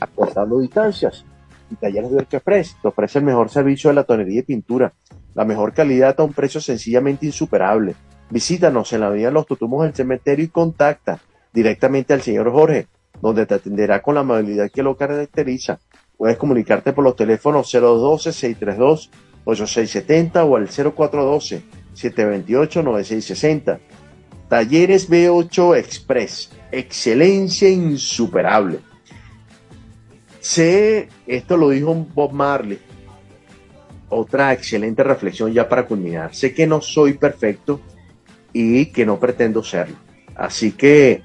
[0.00, 1.24] acortando distancias.
[1.70, 4.94] Y Talleres de Express te ofrece el mejor servicio de la tonería y pintura,
[5.34, 7.94] la mejor calidad a un precio sencillamente insuperable.
[8.30, 11.20] Visítanos en la avenida Los Tutumos del Cementerio y contacta
[11.52, 12.86] directamente al señor Jorge,
[13.20, 15.80] donde te atenderá con la amabilidad que lo caracteriza.
[16.16, 20.68] Puedes comunicarte por los teléfonos 012-632-8670 o al
[22.00, 23.78] 0412-728-9660.
[24.48, 28.80] Talleres B8 Express, excelencia insuperable.
[30.40, 32.78] Sé, esto lo dijo Bob Marley,
[34.08, 36.34] otra excelente reflexión ya para culminar.
[36.34, 37.80] Sé que no soy perfecto
[38.52, 39.96] y que no pretendo serlo.
[40.34, 41.22] Así que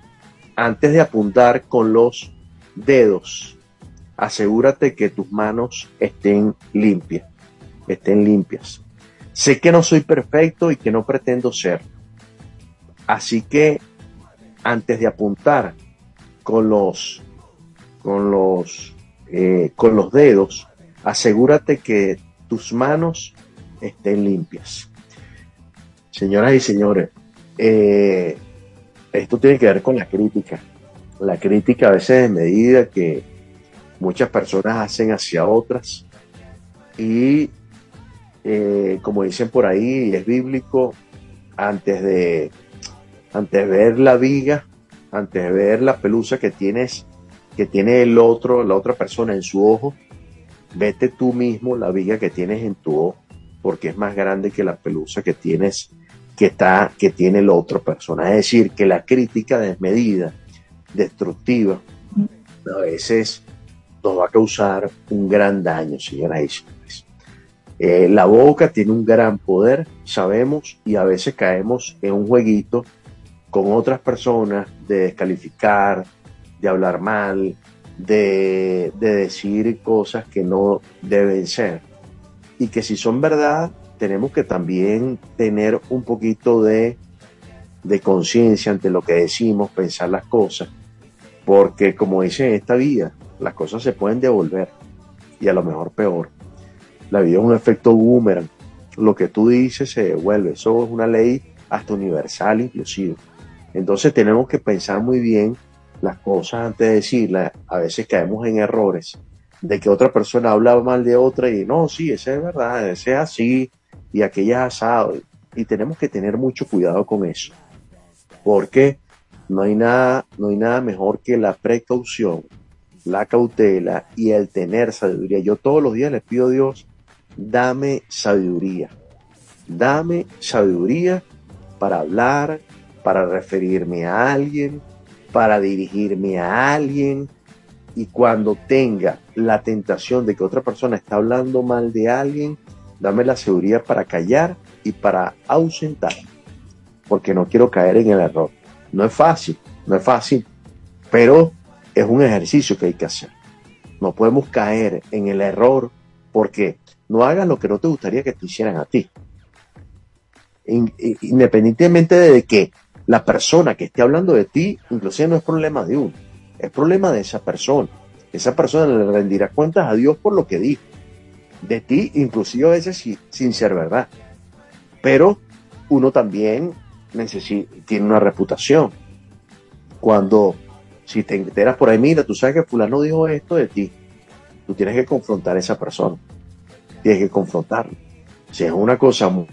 [0.55, 2.33] antes de apuntar con los
[2.75, 3.57] dedos,
[4.17, 7.25] asegúrate que tus manos estén limpias,
[7.87, 8.82] estén limpias.
[9.33, 11.81] Sé que no soy perfecto y que no pretendo ser.
[13.07, 13.81] Así que
[14.63, 15.73] antes de apuntar
[16.43, 17.21] con los,
[18.01, 18.95] con los,
[19.27, 20.67] eh, con los dedos,
[21.03, 23.33] asegúrate que tus manos
[23.81, 24.89] estén limpias.
[26.11, 27.09] Señoras y señores,
[27.57, 28.37] eh,
[29.11, 30.59] esto tiene que ver con la crítica.
[31.19, 33.23] La crítica a veces medida que
[33.99, 36.05] muchas personas hacen hacia otras
[36.97, 37.49] y
[38.43, 40.93] eh, como dicen por ahí, es bíblico,
[41.55, 42.51] antes de,
[43.31, 44.65] antes de ver la viga,
[45.11, 47.05] antes de ver la pelusa que tienes,
[47.55, 49.93] que tiene el otro, la otra persona en su ojo,
[50.75, 53.17] vete tú mismo la viga que tienes en tu ojo.
[53.61, 55.89] porque es más grande que la pelusa que tienes,
[56.35, 58.29] que está, que tiene la otra persona.
[58.29, 60.33] Es decir, que la crítica desmedida,
[60.93, 61.79] destructiva,
[62.75, 63.41] a veces
[64.03, 66.65] nos va a causar un gran daño, y señores.
[67.79, 72.85] Eh, la boca tiene un gran poder, sabemos, y a veces caemos en un jueguito
[73.49, 76.05] con otras personas de descalificar,
[76.61, 77.55] de hablar mal,
[77.97, 81.81] de, de decir cosas que no deben ser.
[82.59, 86.97] Y que si son verdad, tenemos que también tener un poquito de,
[87.83, 90.69] de conciencia ante lo que decimos, pensar las cosas,
[91.45, 94.69] porque como dicen en esta vida, las cosas se pueden devolver
[95.39, 96.29] y a lo mejor peor.
[97.13, 98.49] La vida es un efecto boomerang.
[98.97, 100.53] Lo que tú dices se devuelve.
[100.53, 103.13] Eso es una ley hasta universal inclusive.
[103.71, 105.55] Entonces tenemos que pensar muy bien
[106.01, 107.51] las cosas antes de decirlas.
[107.67, 109.15] A veces caemos en errores
[109.61, 113.11] de que otra persona habla mal de otra y no, sí, ese es verdad, ese
[113.11, 113.71] es así
[114.11, 115.13] y aquella es asado.
[115.55, 117.53] Y tenemos que tener mucho cuidado con eso.
[118.43, 118.97] Porque
[119.49, 122.43] no hay nada, no hay nada mejor que la precaución,
[123.05, 125.37] la cautela y el tener sabiduría.
[125.37, 126.87] Yo todos los días les pido a Dios,
[127.37, 128.89] dame sabiduría.
[129.67, 131.23] Dame sabiduría
[131.79, 132.59] para hablar,
[133.03, 134.81] para referirme a alguien,
[135.31, 137.29] para dirigirme a alguien.
[137.95, 142.57] Y cuando tenga la tentación de que otra persona está hablando mal de alguien,
[142.99, 146.13] dame la seguridad para callar y para ausentar.
[147.07, 148.49] Porque no quiero caer en el error.
[148.91, 150.45] No es fácil, no es fácil,
[151.11, 151.51] pero
[151.93, 153.29] es un ejercicio que hay que hacer.
[154.01, 155.91] No podemos caer en el error
[156.31, 156.77] porque
[157.13, 159.07] no hagas lo que no te gustaría que te hicieran a ti.
[160.65, 162.71] Independientemente de que
[163.05, 166.13] la persona que esté hablando de ti, inclusive no es problema de uno,
[166.57, 167.87] es problema de esa persona.
[168.31, 170.81] Esa persona le rendirá cuentas a Dios por lo que dijo.
[171.61, 174.07] De ti, inclusive a veces si- sin ser verdad.
[175.03, 175.37] Pero
[175.89, 176.73] uno también
[177.13, 178.91] necesita, tiene una reputación.
[179.99, 180.55] Cuando,
[181.05, 183.91] si te enteras por ahí, mira, tú sabes que fulano dijo esto de ti,
[184.65, 186.17] tú tienes que confrontar a esa persona.
[187.03, 187.93] Tienes que confrontarlo.
[188.49, 189.45] Si es una cosa muy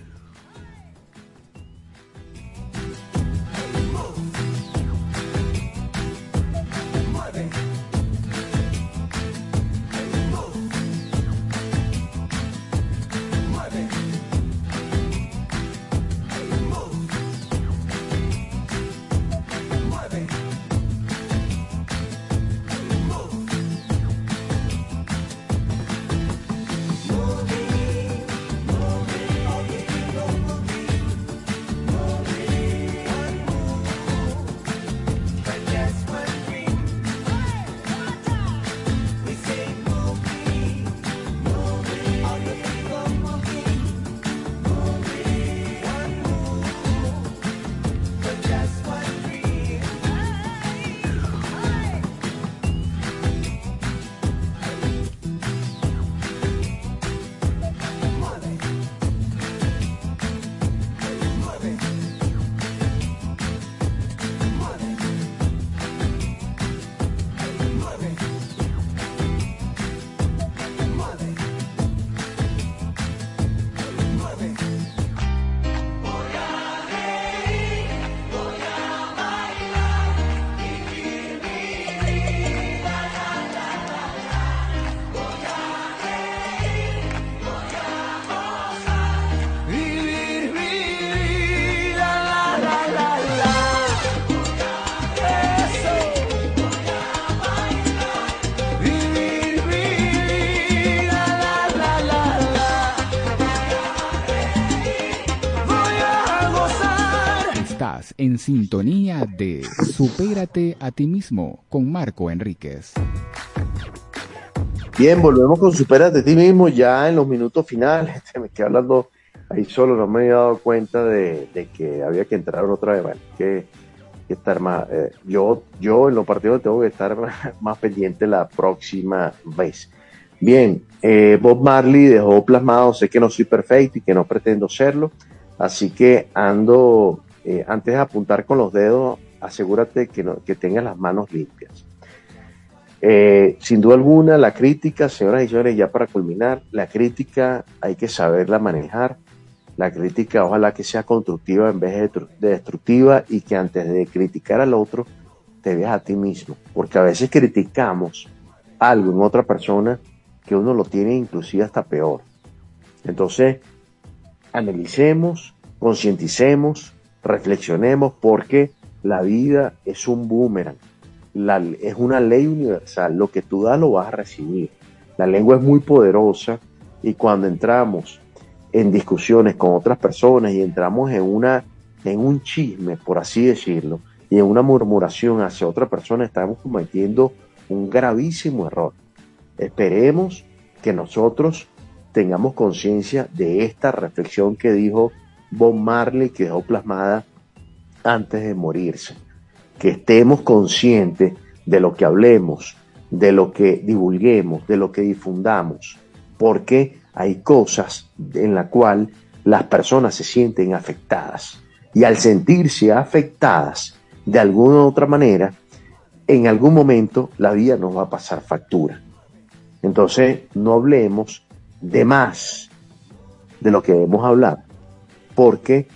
[108.21, 112.93] en sintonía de Supérate a ti mismo con Marco Enríquez.
[114.99, 118.23] Bien, volvemos con Superate de ti mismo ya en los minutos finales.
[118.41, 119.09] Me quedé hablando
[119.49, 123.03] ahí solo, no me había dado cuenta de, que había que entrar otra vez.
[123.03, 123.67] Bueno, que,
[124.29, 124.89] estar más.
[124.91, 127.17] eh, yo, yo en los partidos tengo que estar
[127.61, 129.91] más pendiente la próxima vez.
[130.39, 134.69] Bien, eh, Bob Marley dejó plasmado, sé que no soy perfecto y que no pretendo
[134.69, 135.11] serlo,
[135.59, 140.97] así que ando, eh, antes de apuntar con los dedos, asegúrate que, que tengas las
[140.97, 141.85] manos limpias.
[143.03, 147.97] Eh, sin duda alguna, la crítica, señoras y señores, ya para culminar, la crítica hay
[147.97, 149.17] que saberla manejar.
[149.77, 154.61] La crítica ojalá que sea constructiva en vez de destructiva y que antes de criticar
[154.61, 155.07] al otro
[155.63, 156.57] te veas a ti mismo.
[156.75, 158.29] Porque a veces criticamos
[158.79, 159.99] algo en otra persona
[160.45, 162.21] que uno lo tiene inclusive hasta peor.
[163.05, 163.61] Entonces,
[164.53, 168.71] analicemos, concienticemos, reflexionemos, porque
[169.03, 170.77] la vida es un boomerang,
[171.35, 174.71] la- es una ley universal, lo que tú das lo vas a recibir.
[175.17, 176.59] La lengua es muy poderosa
[177.03, 178.21] y cuando entramos
[178.73, 181.65] en discusiones con otras personas y entramos en una
[182.03, 184.01] en un chisme, por así decirlo,
[184.31, 187.33] y en una murmuración hacia otra persona, estamos cometiendo
[187.69, 188.95] un gravísimo error.
[189.59, 190.47] Esperemos
[190.81, 191.67] que nosotros
[192.13, 195.13] tengamos conciencia de esta reflexión que dijo
[195.51, 197.25] Bob Marley, que plasmada
[198.05, 199.15] antes de morirse.
[199.79, 201.35] Que estemos conscientes
[201.67, 202.77] de lo que hablemos,
[203.11, 205.99] de lo que divulguemos, de lo que difundamos,
[206.39, 209.11] porque hay cosas en la cual
[209.45, 211.61] las personas se sienten afectadas
[211.95, 215.53] y al sentirse afectadas de alguna u otra manera,
[216.27, 219.01] en algún momento la vida nos va a pasar factura.
[219.83, 221.45] Entonces, no hablemos
[221.81, 222.71] de más
[223.61, 224.65] de lo que debemos hablar,
[225.41, 225.87] porque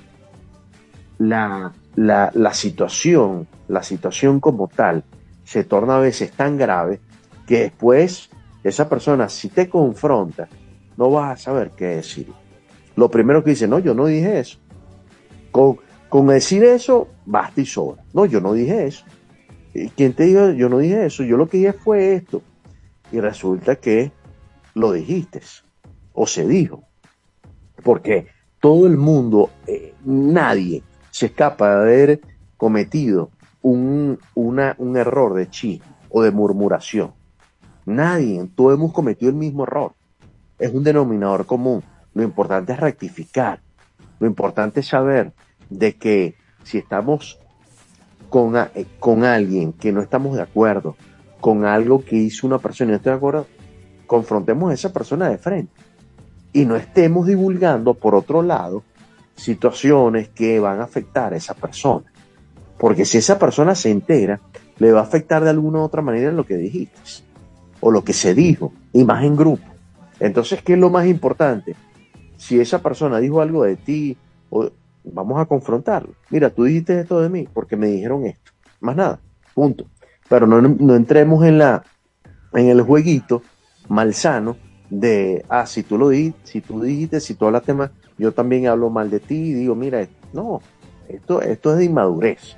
[1.18, 5.04] la, la, situación, la situación como tal,
[5.44, 6.98] se torna a veces tan grave
[7.46, 8.30] que después
[8.62, 10.48] esa persona, si te confronta,
[10.96, 12.32] no vas a saber qué decir.
[12.96, 14.60] Lo primero que dice, no, yo no dije eso.
[15.50, 15.76] Con,
[16.08, 18.02] con decir eso, basta y sobra.
[18.14, 19.04] No, yo no dije eso.
[19.74, 20.52] ¿Y quién te dijo?
[20.52, 21.22] Yo no dije eso.
[21.22, 22.40] Yo lo que dije fue esto.
[23.12, 24.10] Y resulta que
[24.72, 25.42] lo dijiste.
[26.14, 26.84] O se dijo.
[27.82, 28.32] Porque
[28.64, 32.20] todo el mundo, eh, nadie se escapa de haber
[32.56, 33.28] cometido
[33.60, 37.12] un, un error de chisme o de murmuración.
[37.84, 39.92] Nadie, todos hemos cometido el mismo error.
[40.58, 41.82] Es un denominador común.
[42.14, 43.60] Lo importante es rectificar.
[44.18, 45.34] Lo importante es saber
[45.68, 47.38] de que si estamos
[48.30, 50.96] con, eh, con alguien que no estamos de acuerdo,
[51.38, 53.46] con algo que hizo una persona y no estoy de acuerdo,
[54.06, 55.83] confrontemos a esa persona de frente.
[56.54, 58.82] Y no estemos divulgando, por otro lado,
[59.36, 62.06] situaciones que van a afectar a esa persona.
[62.78, 64.40] Porque si esa persona se entera,
[64.78, 66.98] le va a afectar de alguna u otra manera lo que dijiste
[67.80, 69.64] o lo que se dijo, y más en grupo.
[70.18, 71.76] Entonces, ¿qué es lo más importante?
[72.38, 74.16] Si esa persona dijo algo de ti,
[75.04, 76.14] vamos a confrontarlo.
[76.30, 78.52] Mira, tú dijiste esto de mí porque me dijeron esto.
[78.80, 79.20] Más nada,
[79.52, 79.84] punto.
[80.30, 81.84] Pero no, no entremos en, la,
[82.54, 83.42] en el jueguito
[83.88, 84.56] malsano
[85.00, 88.66] de, ah, si tú lo dijiste, si tú dijiste, si tú hablaste mal, yo también
[88.66, 90.60] hablo mal de ti y digo, mira, no,
[91.08, 92.56] esto, esto es de inmadurez.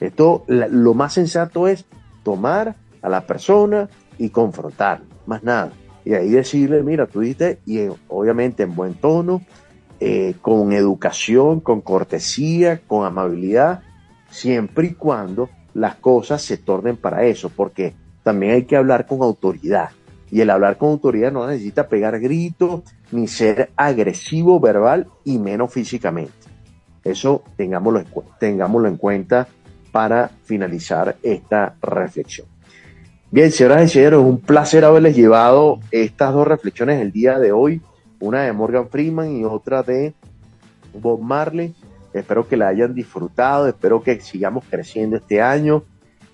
[0.00, 1.84] Esto, lo más sensato es
[2.22, 5.72] tomar a la persona y confrontarlo, más nada.
[6.04, 9.42] Y ahí decirle, mira, tú dijiste, y obviamente en buen tono,
[10.00, 13.82] eh, con educación, con cortesía, con amabilidad,
[14.28, 19.22] siempre y cuando las cosas se tornen para eso, porque también hay que hablar con
[19.22, 19.90] autoridad.
[20.34, 22.82] Y el hablar con autoridad no necesita pegar gritos,
[23.12, 26.32] ni ser agresivo verbal y menos físicamente.
[27.04, 28.06] Eso tengámoslo en,
[28.40, 29.46] tengámoslo en cuenta
[29.92, 32.48] para finalizar esta reflexión.
[33.30, 37.80] Bien, señoras y señores, un placer haberles llevado estas dos reflexiones el día de hoy,
[38.18, 40.14] una de Morgan Freeman y otra de
[41.00, 41.76] Bob Marley.
[42.12, 45.84] Espero que la hayan disfrutado, espero que sigamos creciendo este año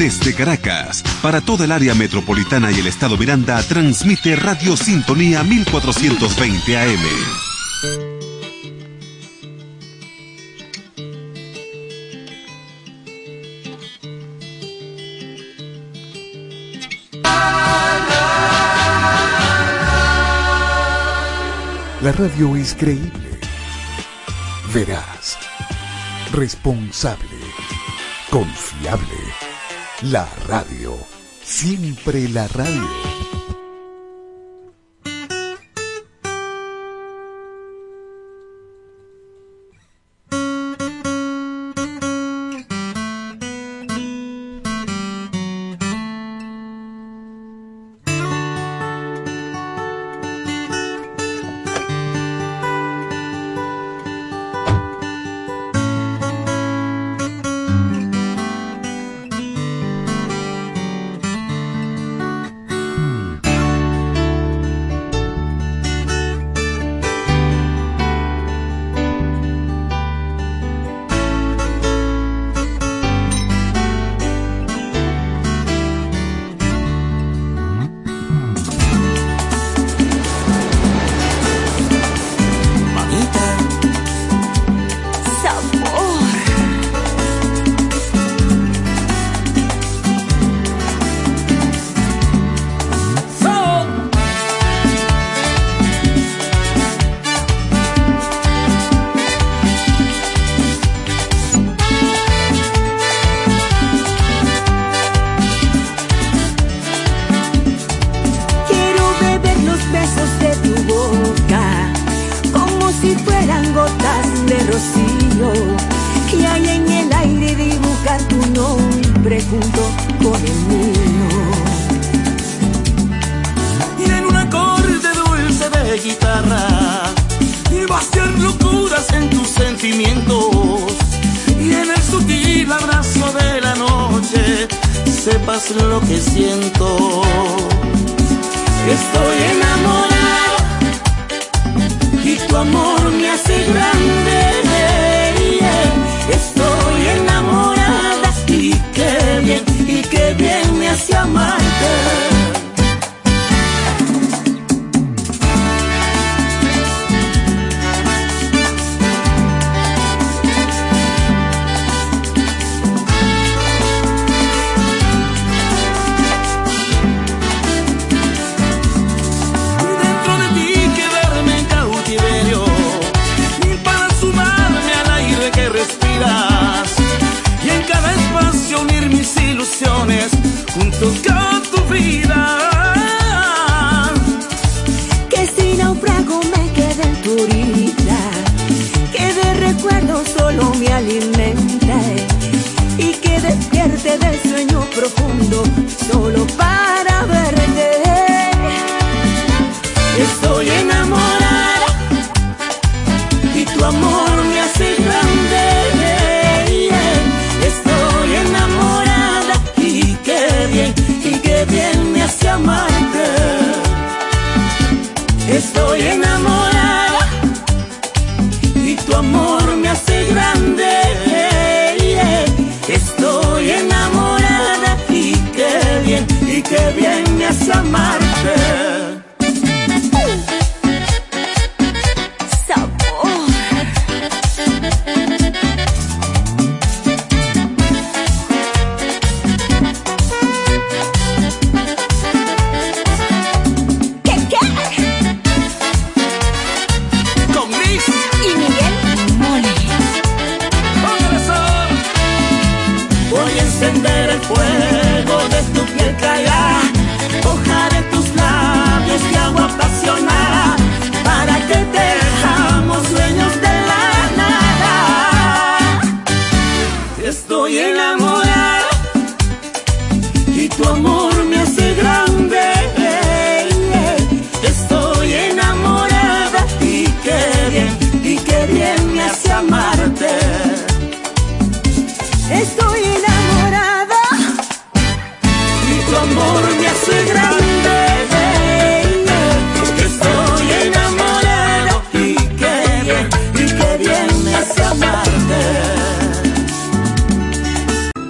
[0.00, 6.78] Desde Caracas, para toda el área metropolitana y el estado Miranda, transmite Radio Sintonía 1420
[6.78, 7.00] AM.
[22.00, 23.38] La radio es creíble,
[24.72, 25.36] veraz,
[26.32, 27.36] responsable,
[28.30, 29.49] confiable.
[30.02, 30.96] La radio,
[31.42, 33.09] siempre la radio.
[195.00, 196.99] Profundo solo para